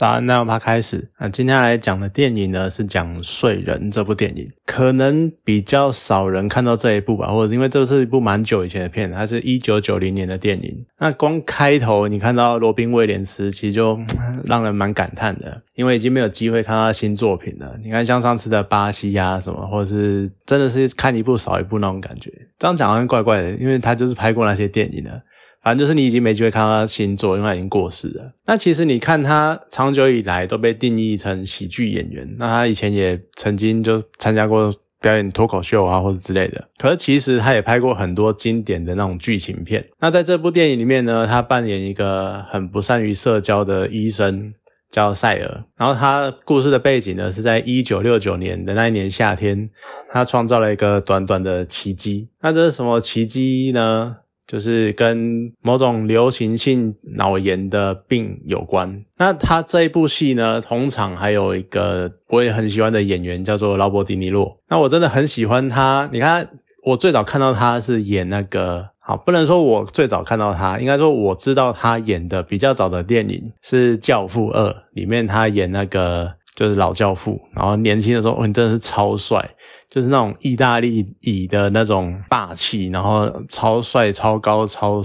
[0.00, 1.10] 早安，那我们开始。
[1.18, 4.50] 那今天来讲的电影呢，是讲《睡人》这部电影。
[4.64, 10.86] 可能比较少人看到这一部吧，或者因为这是一部蛮久以前的片，它是一九九零年的电影。
[11.00, 14.00] 那光开头你看到罗宾威廉斯，其实就
[14.46, 17.78] 让人蛮感叹的，因为已经没有机会看到新作品了。
[17.84, 22.32] 你看像上次的巴西呀什么，或者是真的是看一部少一部那种感觉。
[22.58, 25.22] 这样讲好像怪怪的，因为他就是拍过那些电影的。
[25.62, 28.32] 反正就是你已经没机会看到他新作，因为他已经过世了。
[28.46, 36.68] 那其实你看他长久以来都被定义成喜剧演员，那他以前也曾经就参加过表演脱口秀啊或者之类的。
[36.78, 39.86] 可是其实他也拍过很多经典的那种剧情片。
[39.98, 44.54] 那在这部电影里面呢，他扮演一个很不善于社交的医生，
[44.90, 45.64] 叫塞尔。
[45.76, 49.68] 然后他故事的背景呢是在一九六九年的那一年夏天，
[50.10, 52.30] 他创造了一个短短的奇迹。
[52.40, 54.16] 那这是什么奇迹呢？
[54.50, 59.04] 就是跟某种流行性脑炎的病有关。
[59.16, 64.58] 那他这一部戏呢，同场还有一个我也很喜欢的演员，叫做劳勃迪尼洛。
[64.68, 66.10] 那我真的很喜欢他。
[66.12, 66.48] 你看，
[66.82, 79.48] 我最早看到他是演那个，好，不能说我最早看到他，应该说我知道他演的比较早的电影是《教父二》，里面他演那个就是老教父，然后年轻的时候，你真的是超帅。
[79.90, 85.02] 就是那种意大利裔的那种霸气，然后超帅、超高、超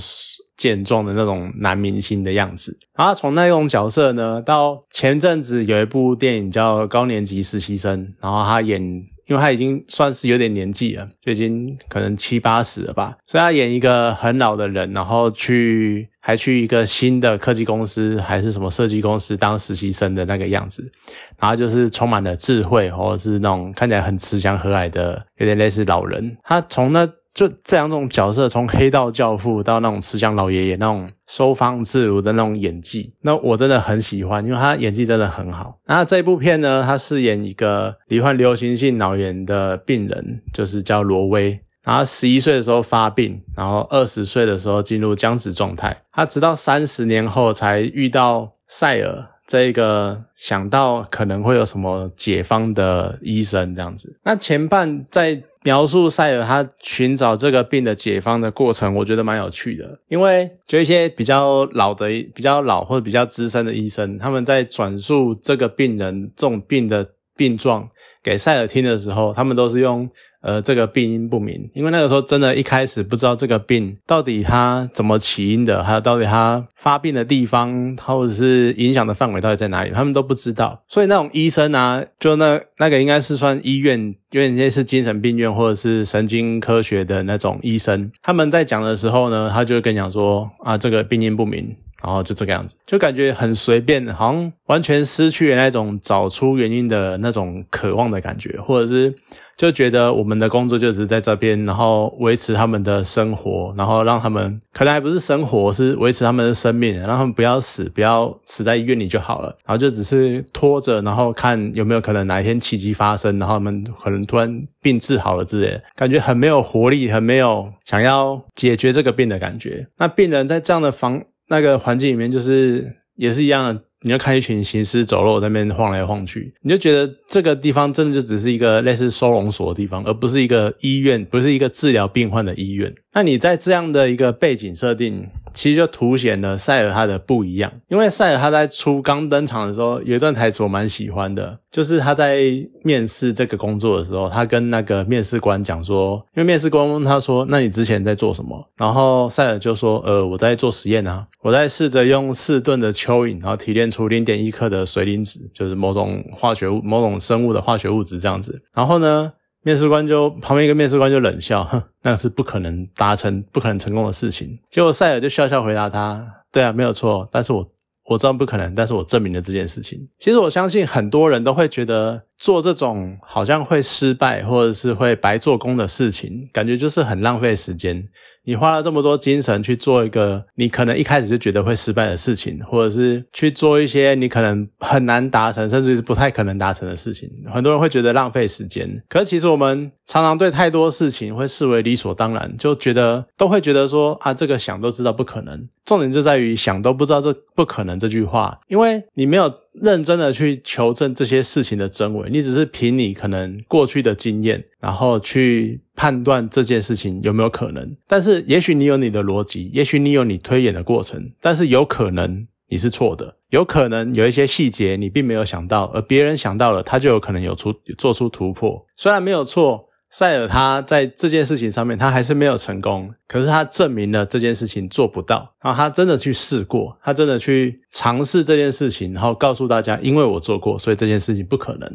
[0.55, 2.77] 健壮的那种男明星的样子。
[2.95, 8.79] 然后从那种角色呢，到前阵子有一部电影叫《高年级实习生》，然后他演，
[9.27, 16.09] 因为他已经算是有点年纪了，就已经可能七八十了吧，所以他演一个很老的人，然后去。
[16.25, 20.91] 还去一个新的科技公司，还是什么设计公司当实习生的那个样子，
[21.37, 26.35] 然后就是充满了智慧，或者是那种看起来很慈祥和蔼的，有点类似老人。
[26.43, 35.77] 他从那就这两种角色，从黑道教父到那种慈祥老爷爷，那种收放自如的那种演技，那我真的很喜欢，因为他演技真的很好。
[35.85, 41.59] 那这部片呢，他饰演一个罹患流行性脑炎的病人，就是叫罗威。
[41.83, 45.95] 然后十一岁的时候发病，然后二十岁的时候进入僵直状态。
[46.13, 54.17] 他直到三十年后才遇到塞尔这个想到可能会有什么解方的医生这样子。
[54.23, 67.03] 那前半在描述塞尔他寻找这个病的解方的过程，我觉得蛮有趣的，因为就一些比较老的、比较老或者比较资深的医生，他们在转述这个病人这种病的
[67.35, 67.89] 病状
[68.23, 70.09] 给塞尔听的时候，他们都是用。
[70.41, 80.83] 呃，这个病因不明，因为那个时候真的一开始不知道这个病到底它怎么起因的，还有到底它发病的地方，或者是影响的范围到底在哪里，他们都不知道。
[80.87, 99.13] 所以那种医生啊，就那那个应该是算医院，有点类似精神病院或者是神经科学的那种医生，他们在讲的时候呢，他就会跟你讲说啊，这个病因不明，然后就这个样子，就感觉很随便，好像完全失去了那种找出原因的那种渴望的感觉，或者是。
[99.57, 109.47] 就觉得我们的工作就是在这边，然后维持他们的生活，然后让他们可能还不是生活，是维持他们的生命，让他们不要死，不要死在医院里就好了。
[109.65, 119.87] 然后就只是拖着，然后看有没有可能哪一天奇迹发生，然后他们可能突然病治好了之类，感觉很没有活力，很没有想要解决这个病的感觉。
[119.99, 123.81] 那病人在这样的房那个环境里面，就是也是一样的。
[124.01, 132.93] 你就看一群行尸走肉在那边晃来晃去，你就觉得这个地方真的就只是一个类似收容所的地方，而不是一个医院，不是一个治疗病患的医院。
[133.15, 135.27] 那你在这样的一个背景设定。
[135.55, 142.41] 其实就凸显了塞尔他的不一样，因为塞尔他在初刚登场的时候有一段台词我蛮喜欢的，就是他在
[142.83, 148.69] 面试这个工作的时候，他跟那个面试官讲说，因为面试官问他说，那你之前在做什么？
[148.75, 158.61] 然后塞尔就说，呃，我在做实验啊，我在试着用四吨的蚯蚓，然后提炼出零点一克的水磷脂，就是某种化学物、某种生物的化学物质这样子。
[158.73, 159.31] 然后呢？
[159.65, 164.59] 面试官就旁边一个面试官就冷笑，哼，那是不可能达成、不可能成功的事情。
[164.69, 167.67] 结果塞尔就笑笑回答他：“对啊，没有错，但是我
[168.05, 170.07] 我知道不可能，但是我证明了这件事情。
[170.19, 178.07] 其实我相信很多人都会觉得做这种好像会失败或者是会白做工的事情，感觉就是很浪费时间。”
[178.47, 188.87] 你花了这么多精神去做一个你可能一开始就觉得会失败的事情，或者是去做一些你可能很难达成，甚至是不太可能达成的事情，很多人会觉得浪费时间。
[189.09, 195.67] 可是其实我们常常对太多事情会视为理所当然，就觉得都会觉得说啊，这个想都知道不可能。
[195.83, 205.81] 重点就在于想都不知道这不可能这句话，因为你没有认真的去求证这些事情的真伪，你只是凭你可能过去的经验，然后去。
[205.97, 213.37] 判断这件事情有没有可能，但是也许你有你的逻辑，也许你有你推演的过程，但是有可能你是错的。
[213.51, 218.85] 有可能有一些细节你并没有想到，而别人想到了，他就有可能有出做出突破。
[218.97, 231.89] 虽然没有错，塞尔他在这件事情上面他还是没有成功，可是他证明了这件事情做不到，然后他真的去试过，他真的去尝试这件事情，然后告诉大家，因为我做过，所以这件事情不可能。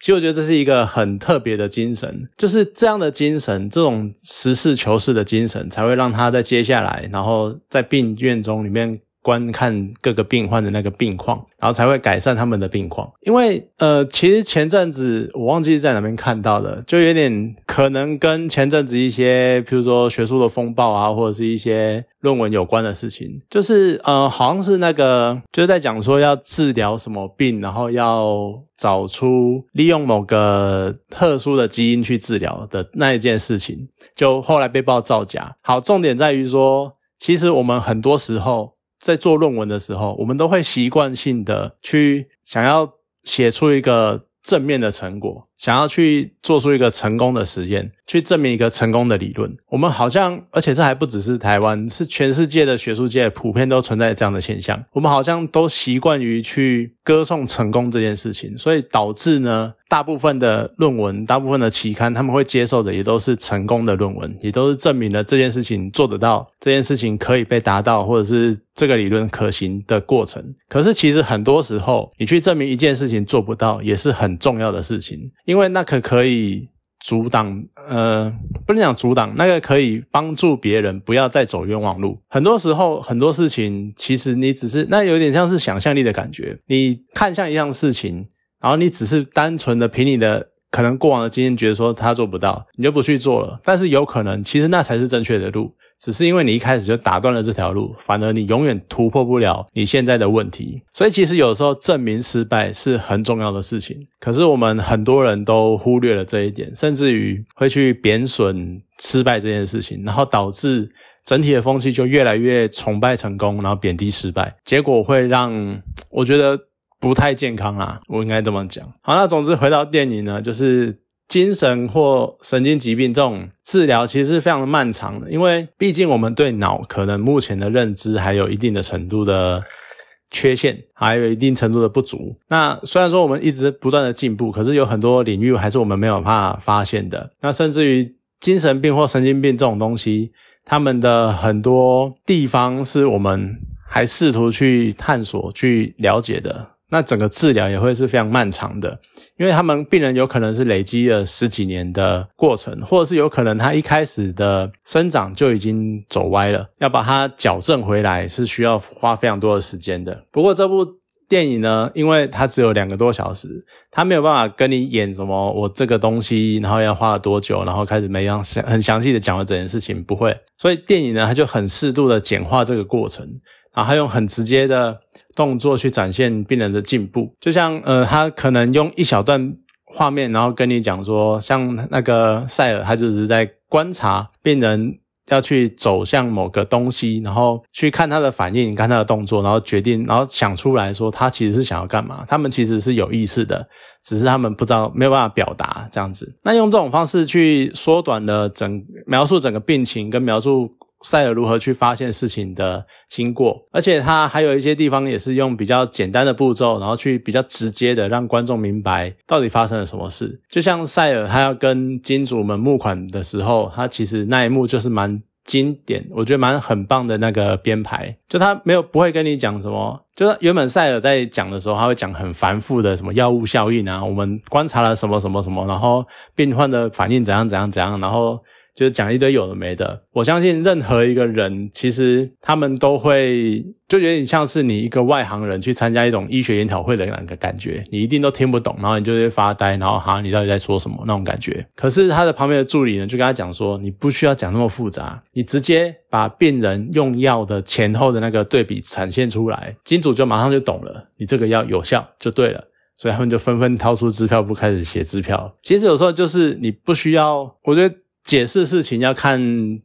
[0.00, 9.00] 其实我觉得这是一个很特别的精神，就是这样的精神，这种实事求是的精神，才会让他在接下来，然后在病院中里面。
[9.24, 13.10] 观看各个病患的那个病况，然后才会改善他们的病况。
[13.22, 23.40] 因为呃，其实前阵子我忘记在哪边看到的，就有点可能跟前阵子一些，譬如说学术的风暴啊，或者是一些论文有关的事情。
[23.48, 35.56] 就是呃，好像是那个就是在讲说要治疗什么病，然后要找出利用某个特殊的基因去治疗的那一件事情，就后来被曝造假。
[35.62, 38.74] 好，重点在于说，其实我们很多时候。
[39.04, 42.90] 在做论文的时候，我们都会习惯性的去想要
[43.24, 47.92] 写出一个正面的成果，想要去做出一个成功的实验。
[48.06, 54.84] 去证明一个成功的理论，我们好像，而且这还不只是台湾，是全世界的学术界普遍都存在这样的现象。
[54.92, 70.44] 我们好像都习惯于去歌颂成功这件事情，所以导致呢，大部分的论文、大部分的期刊，他们会接受的也都是成功的论文，也都是证明了这件事情做得到，这件事情可以被达到，或者是这个理论可行的过程。
[70.68, 76.68] 可是其实很多时候，你去证明一件事情做不到，也是很重要的事情，因为那个可以。
[77.00, 78.34] 阻挡，呃，
[78.66, 82.18] 不能讲阻挡，那个可以帮助别人不要再走冤枉路。
[82.30, 86.58] 很多时候，很多事情其实你只是那有点像是想象力的感觉。
[86.66, 88.26] 你看向一样事情，
[88.58, 90.53] 然后你只是单纯的凭你的。
[90.74, 93.60] 可能过往的经验觉得说他做不到，你就不去做了。
[93.62, 100.82] 但是有可能，其实那才是正确的路，只是因为你一开始就打断了这条路，反而你永远突破不了你现在的问题。
[100.90, 110.90] 所以其实有时候证明失败是很重要的事情，可是我们很多人都忽略了这一点，甚至于会去贬损失败这件事情，然后导致
[111.24, 115.80] 整体的风气就越来越崇拜成功，然后贬低失败，结果会让
[116.10, 116.58] 我觉得。
[117.04, 118.82] 不太健康啊，我应该这么讲。
[119.02, 129.62] 好，那总之回到电影呢，就是精神或神经疾病这种治疗其实是非常漫长的，因为毕竟我们对脑可能目前的认知还有一定的程度的
[130.30, 132.38] 缺陷，还有一定程度的不足。
[132.48, 137.30] 那虽然说我们一直不断的进步，可是有很多领域还是我们没有办法发现的。
[137.42, 140.32] 那甚至于精神病或神经病这种东西，
[140.64, 146.73] 他们的很多地方是我们还试图去探索、去了解的。
[146.90, 149.00] 那整个治疗也会是非常漫长的，
[149.36, 160.24] 因为他们病人有可能是累积了十几年的过程，或者是有可能他一开始的生长就已经走歪了，要把它矫正回来是需要花非常多的时间的。
[160.30, 160.86] 不过这部
[161.28, 163.48] 电影呢，因为它只有两个多小时，
[163.90, 170.36] 它没有办法跟你演什么我这个东西，然后要花了多久，然后开始每样详很详细的讲了整件事情，不会。
[170.58, 173.26] 所以电影呢，它就很适度的简化这个过程。
[173.74, 174.96] 然后用很直接的
[175.34, 184.98] 动作去展现病人的进步，就像呃，他可能用一小段画面，然后跟你讲说，像那个塞尔，他就是在观察病人
[185.28, 192.24] 要去走向某个东西，然后去看他的反应，看他的动作，然后决定，然后想出来说他其实是想要干嘛。
[192.28, 193.66] 他们其实是有意识的，
[194.04, 196.36] 只是他们不知道没有办法表达这样子。
[196.42, 200.70] 那用这种方式去缩短了整描述整个病情跟描述。
[201.04, 210.40] 塞尔如何去发现事情的经过，而且他还有一些地方也是用比较简单的步骤，然后去比较直接的让观众明白到底发生了什么事。
[210.48, 218.16] 就像塞尔他要跟金主们募款的时候，他其实那一幕就是蛮经典，我觉得蛮很棒的那个编排。
[218.26, 228.42] 就他没有不会跟你讲什么，就是原本塞尔在讲的时候，他会讲很繁复的什么药物效应啊，我们观察了什么什么什么，然后病患的反应怎样怎样怎样，然后。
[228.74, 241.64] 就是讲一堆有的没的，我相信任何一个人，其实他们都会就有点像是你一个外行人去参加一种医学研讨会的那个感觉，你一定都听不懂，然后你就会发呆，然后哈，你到底在说什么那种感觉。
[241.76, 252.64] 可是他的旁边的助理呢，就跟他讲说，你不需要讲那么复杂，你直接把病人用药的前后的那个对比呈现出来，金主就马上就懂了，你这个药有效就对了，
[252.96, 255.54] 所以他们就纷纷掏出支票簿开始写支票。
[255.62, 257.94] 其实有时候就是你不需要，我觉得。
[258.24, 259.38] 解释事情要看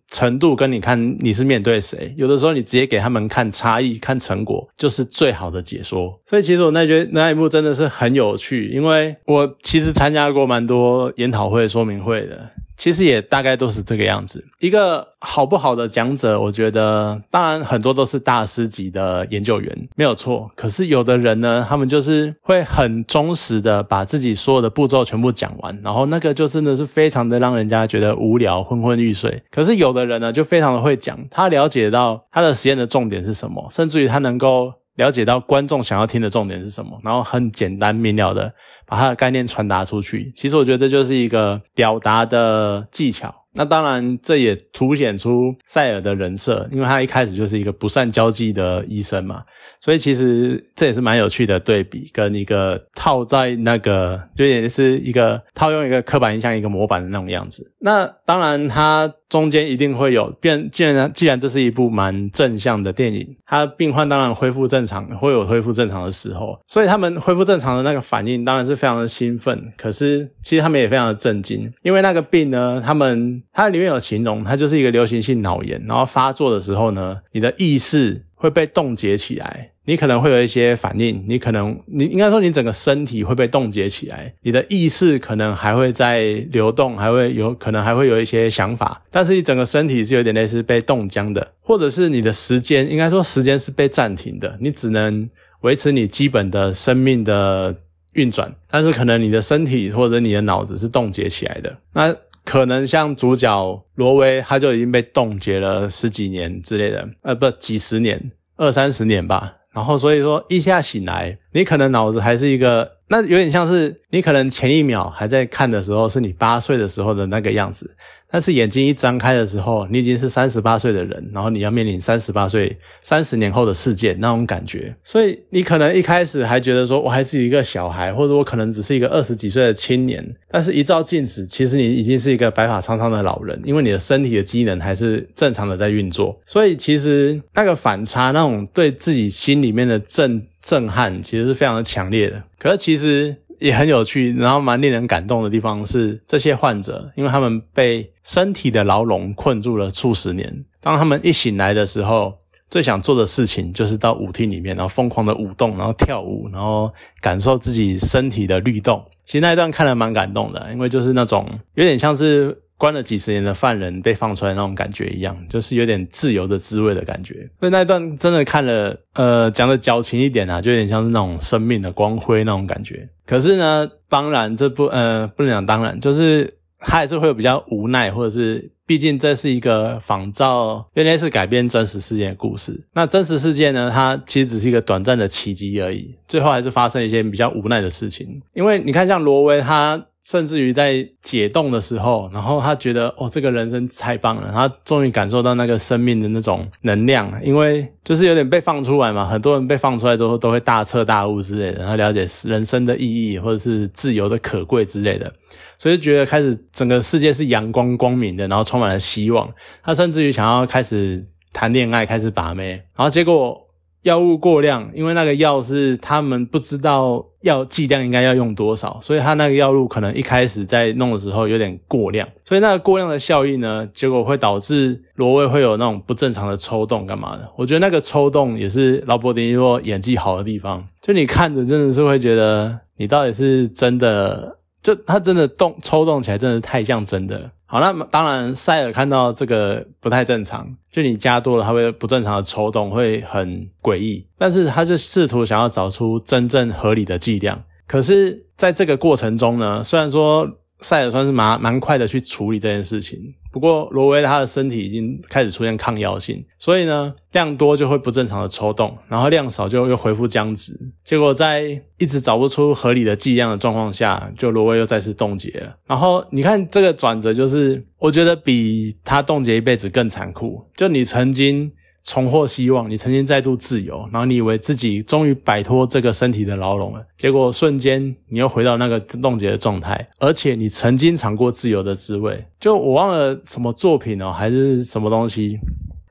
[0.10, 2.14] 程度，跟你看你是面对谁。
[2.18, 6.20] 有的时候你直接给他们看差异、看成果，就是最好的解说。
[6.26, 12.50] 所以其实我那觉得那一幕真的是很有趣，因为我其实参加过蛮多研讨会、说明会的。
[12.80, 14.44] 其实也大概都是这个样子。
[14.60, 20.50] 一个好不好的讲者，我觉得当然很多都是大师级的研究员，没有错。
[20.56, 29.44] 可是有的人呢，他们就是会很忠实的把自己所有的步骤全部讲完，然后那个就真的是非常的让人家觉得无聊、昏昏欲睡。
[29.52, 38.54] 可是有的人呢，就非常的会讲，他了解到他的实验的重点是什么，甚至于他能够了解到观众想要听的重点是什么，然后很简单明了的
[38.86, 40.32] 把他的概念传达出去。
[40.36, 43.34] 其实我觉得这就是一个表达的技巧。
[43.52, 49.44] 那当然，这也凸显出塞尔的人设，因为他一开始就是一个不善交际的医生嘛，
[49.82, 57.74] 所以其实这也是蛮有趣的对比，跟一个套在那个，就也是一个套用一个刻板印象、一个模板的那种样子。
[57.80, 73.44] 那当然，他中间一定会有变，既然既然这是一部蛮正向的电影，他病患当然恢复正常，会有恢复正常的时候，所以他们恢复正常的那个反应当然是非常的兴奋，可是其实他们也非常的震惊，因为那个病呢，他们。
[73.52, 95.30] 它里面有形容，它就是一个流行性脑炎，然后发作的时候呢，你的意识会被冻结起来，你可能会有一些反应，你可能你应该说你整个身体会被冻结起来，你的意识可能还会在流动，还会有可能还会有一些想法，但是你整个身体是有点类似被冻僵的，或者是你的时间应该说时间是被暂停的，你只能
[95.60, 97.76] 维持你基本的生命的
[98.14, 102.16] 运转，但是可能你的身体或者你的脑子是冻结起来的，那。
[102.46, 109.56] 可能像主角罗威，他就已经被冻结了十几年之类的，呃，不，几十年，二三十年吧。
[109.72, 117.96] 然后所以说一下醒来，你可能脑子还是一个，那有点像是你可能前一秒还在看的时候，是你八岁的时候的那个样子。
[118.32, 124.96] 但是眼睛一张开的时候，你已经是三十八岁的人，然后你要面临三十八岁、三十年后的世界那种感觉。
[125.04, 130.24] 所以你可能一开始还觉得说我还是一个小孩，或者我可能只是一个二十几岁的青年。
[130.52, 136.40] 但是，一照镜子，其实你已经是一个白发苍苍的老人，因为你的身体的机能还是正常的在运作。
[136.46, 142.44] 所以，其实那个反差，那种对自己心里面的震震撼，其实是非常的强烈的。
[142.60, 143.36] 可是，其实。
[143.60, 152.34] 也很有趣，然后蛮令人感动的地方是，这些患者，因为他们被身体的牢笼困住了数十年，当他们一醒来的时候，
[152.70, 159.06] 最想做的事情就是到舞厅里面，然后疯狂的舞动，然后跳舞，然后感受自己身体的律动。
[159.26, 162.64] 其实那一段看了蛮感动的，因为就是那种有点像是。
[162.80, 167.48] 关了几十年的犯人被放出来那种感觉一样，就是有点自由的滋味的感觉。
[167.60, 173.08] 所以那一段真的看了，呃，讲的矫情一点啊，就有点像是那种生命的光辉那种感觉。
[173.28, 178.72] 可是呢，当然这不，呃，不能讲当然，就是他还是会有比较无奈，或者是。
[178.90, 182.88] 毕竟这是一个仿照，原来是改编真实事件的故事。
[182.96, 183.92] 那真实事件呢？
[183.94, 186.16] 它其实只是一个短暂的奇迹而已。
[186.28, 188.42] 最后还是发生一些比较无奈的事情。
[188.56, 197.32] 因为你看，像罗威，他甚至于在解冻的时候，然后他觉得哦，这个人生太棒了，他终于感受到那个生命的那种能量。
[197.44, 205.32] 因为就是有点被放出来嘛，很多人被放出来之后都会大彻大悟之类的，然后了解人生的意义或者是自由的可贵之类的。
[205.78, 209.50] 所以觉得开始整个世界是阳光光明的，然后充满了希望。
[209.82, 213.58] 他甚至于想要开始谈恋爱，开始把妹，然后结果
[214.04, 227.50] 药物过量，因为那个药是他们不知道药剂量应该要用多少，所以他那个药物可能一开始在弄的时候有点过量，所以那个过量的效应呢，结果会导致罗威会有那种不正常的抽动，干嘛的？
[227.58, 234.58] 我觉得那个抽动也是劳勃迪尼洛演技好的地方，就你看着真的是会觉得你到底是真的。
[234.82, 237.52] 就他真的动抽动起来，真的太像真的。
[237.72, 244.26] 好，那当然塞尔看到这个不太正常，就你加多了，它会不正常的抽动，会很诡异。
[244.40, 247.64] 但是他就试图想要找出真正合理的剂量。
[247.86, 250.50] 可是在这个过程中呢，虽然说
[250.82, 253.36] 塞尔算是蛮蛮快的去处理这件事情。
[253.52, 260.78] 不过罗威他的身体已经开始出现抗药性，所以呢量多就会不正常的抽动，然后量少就又恢复僵直。
[261.04, 265.76] 结果在一直找不出合理的剂量的状况下，就罗威又再次冻结了。
[265.88, 270.66] 然后你看这个转折，就是我觉得比他冻结一辈子更残酷。
[270.76, 271.72] 就你曾经。
[272.04, 282.46] 重获希望，你曾经再度自由，然后你以为自己终于摆脱这个身体的牢笼了，结果瞬间你又回到那个冻结的状态，而且你曾经尝过自由的滋味。
[282.60, 285.60] 就我忘了什么作品哦，还是什么东西，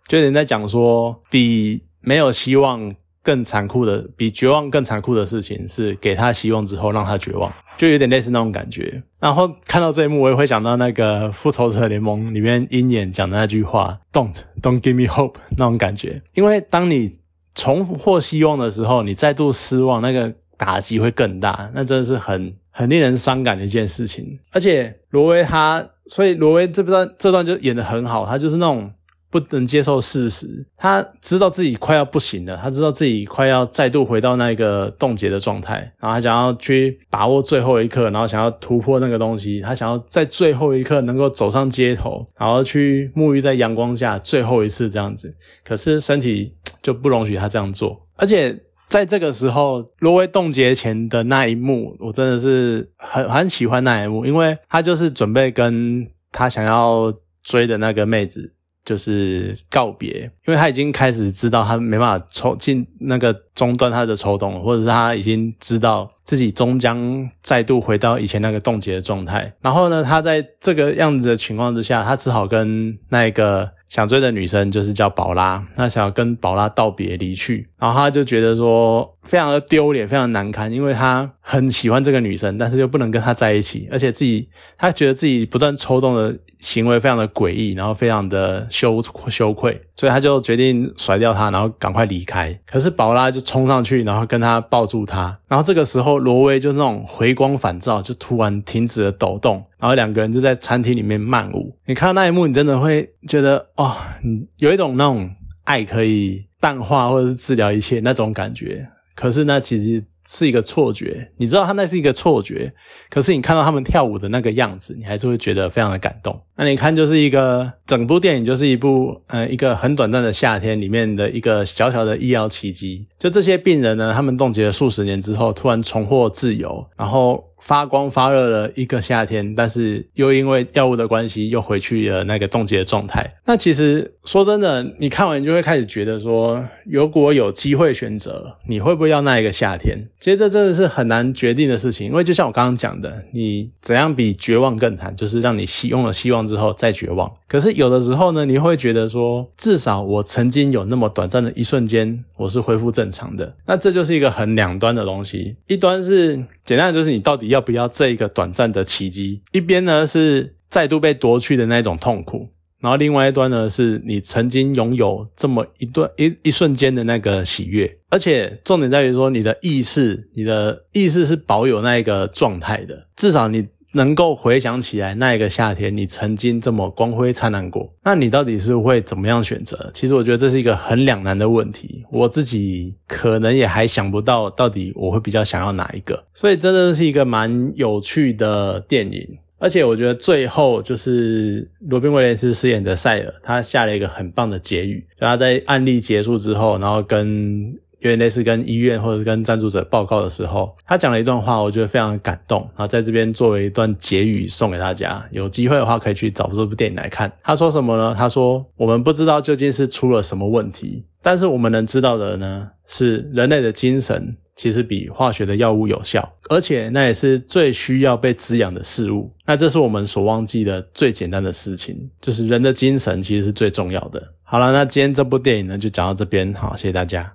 [0.07, 2.95] 就人在讲说，比没有希望。
[3.29, 9.03] 更残酷的，比绝望更残酷的事情是给他希望之后让他绝望，就有点类似那种感觉。
[9.21, 16.23] 然后看到这一幕，我也会想到那个复仇者联盟里面鹰眼讲的那句话：“Don't, don't give me hope。”那种感觉。
[16.33, 17.19] 因为当你
[17.55, 21.71] 重获希望的时候，你再度失望，那个打击会更大。
[21.75, 22.55] 那真的是很。
[22.71, 24.39] 很令人伤感的一件事情。
[24.53, 28.93] 而且罗威他，所以罗威这段这段就演的很好，他就是那种。
[29.31, 45.35] 不能接受事实，他知道自己快要不行了，他知道自己快要再度回到那个冻结的状态，然后他想要去把握最后一刻，然后想要突破那个东西，他想要在最后一刻能够走上街头，然后去沐浴在阳光下最后一次这样子。
[45.63, 48.59] 可是身体就不容许他这样做，而且
[48.89, 58.55] 在这个时候，罗威冻结前的那一幕，我真的是很很喜欢那一幕，因为他就是准备跟他想要追的那个妹子。
[58.89, 69.53] 就是告别，因为他已经开始知道他没办法抽进那个中断他的抽动，或者是他已经知道自己终将再度回到以前那个冻结的状态。
[69.61, 73.71] 然后呢，他在这个样子的情况之下，他只好跟那个。
[73.89, 92.59] 想追的女生就是叫宝拉，那想要跟宝拉道别离去，然后他就觉得说非常的丢脸，非常难堪，因为他很喜欢这个女生，但是又不能跟她在一起，而且自己他觉得自己不断抽动的行为非常的诡异，然后非常的羞羞愧，所以他就决定甩掉她，然后赶快离开。
[92.67, 99.65] 可是宝拉就冲上去，然后跟他抱住他，然后这个时候罗威就那种回光返照，就突然停止了抖动。
[99.79, 103.97] 然后两个人就在餐厅里面漫舞，你看到那一幕，你真的会觉得哦，
[104.59, 105.31] 有一种那种
[105.65, 108.89] 爱可以淡化或者是治疗一切那种感觉。
[109.15, 110.05] 可是那其实。
[110.31, 112.71] 是一个错觉，你知道他那是一个错觉，
[113.09, 116.39] 可是你看到他们跳舞的那个样子，你还是会觉得非常的感动。
[116.55, 123.07] 那你看，就是一个整部电影就是一部呃一个很短暂的夏天里面的一个小小的医疗奇迹。
[123.19, 133.35] 就这些病人呢，他们冻结了数十年之后，突然重获自由，然后发光发热了一个夏天，但是又因为药物的关系，又回去了那个冻结的状态。
[133.47, 140.09] 那其实说真的，你看完就会开始觉得说，如果有机会选择，你会不会要那一个夏天？
[140.21, 147.33] 其实这真的是很难决定的事情，因为就像我刚刚讲的，你怎样比绝望更惨，就是让你希用了希望之后再绝望。
[147.49, 153.57] 可是有的时候呢，你会觉得说，至少我曾经有那么短暂的一瞬间，我是恢复正常的。
[153.67, 162.51] 那这就是一个很两端的东西，一端是简单的，就是你到底要不要这一个短暂的奇迹；一边呢是再度被夺去的那种痛苦。
[162.83, 177.93] 然后另外一端呢，是你曾经拥有这么一段一一瞬间的那个喜悦，而且重点在于说，你的意识，你的意识是保有那一个状态的，至少你能够回想起来那一个夏天，你曾经这么光辉灿烂过。
[178.05, 179.91] 那你到底是会怎么样选择？
[179.95, 186.25] 其实我觉得这是一个很两难的问题，我自己可能也还想不到到底我会比较想要哪一个。
[186.35, 189.39] 所以真的是一个蛮有趣的电影。
[189.61, 195.05] 而且我觉得最后就是罗宾威廉斯饰演的塞尔，他下了一个很棒的结语。
[195.19, 202.61] 就他在案例结束之后，然后跟有点类似跟医院或者是跟赞助者报告的时候，他讲了一段话，我觉得非常感动。
[202.77, 207.33] 然后在这边作为一段结语送给大家，有机会的话可以去找这部电影来看。
[207.43, 208.15] 他说什么呢？
[208.17, 219.31] 他说：“我们不知道究竟是出了什么问题，但是我们能知道的呢，是人类的精神。”其实比化学的药物有效，而且那也是最需要被滋养的事物。
[219.47, 224.21] 那这是我们所忘记的最简单的事情，就是人的精神其实是最重要的。
[224.43, 227.35] 好了，那今天这部电影呢就讲到这边，好，谢谢大家。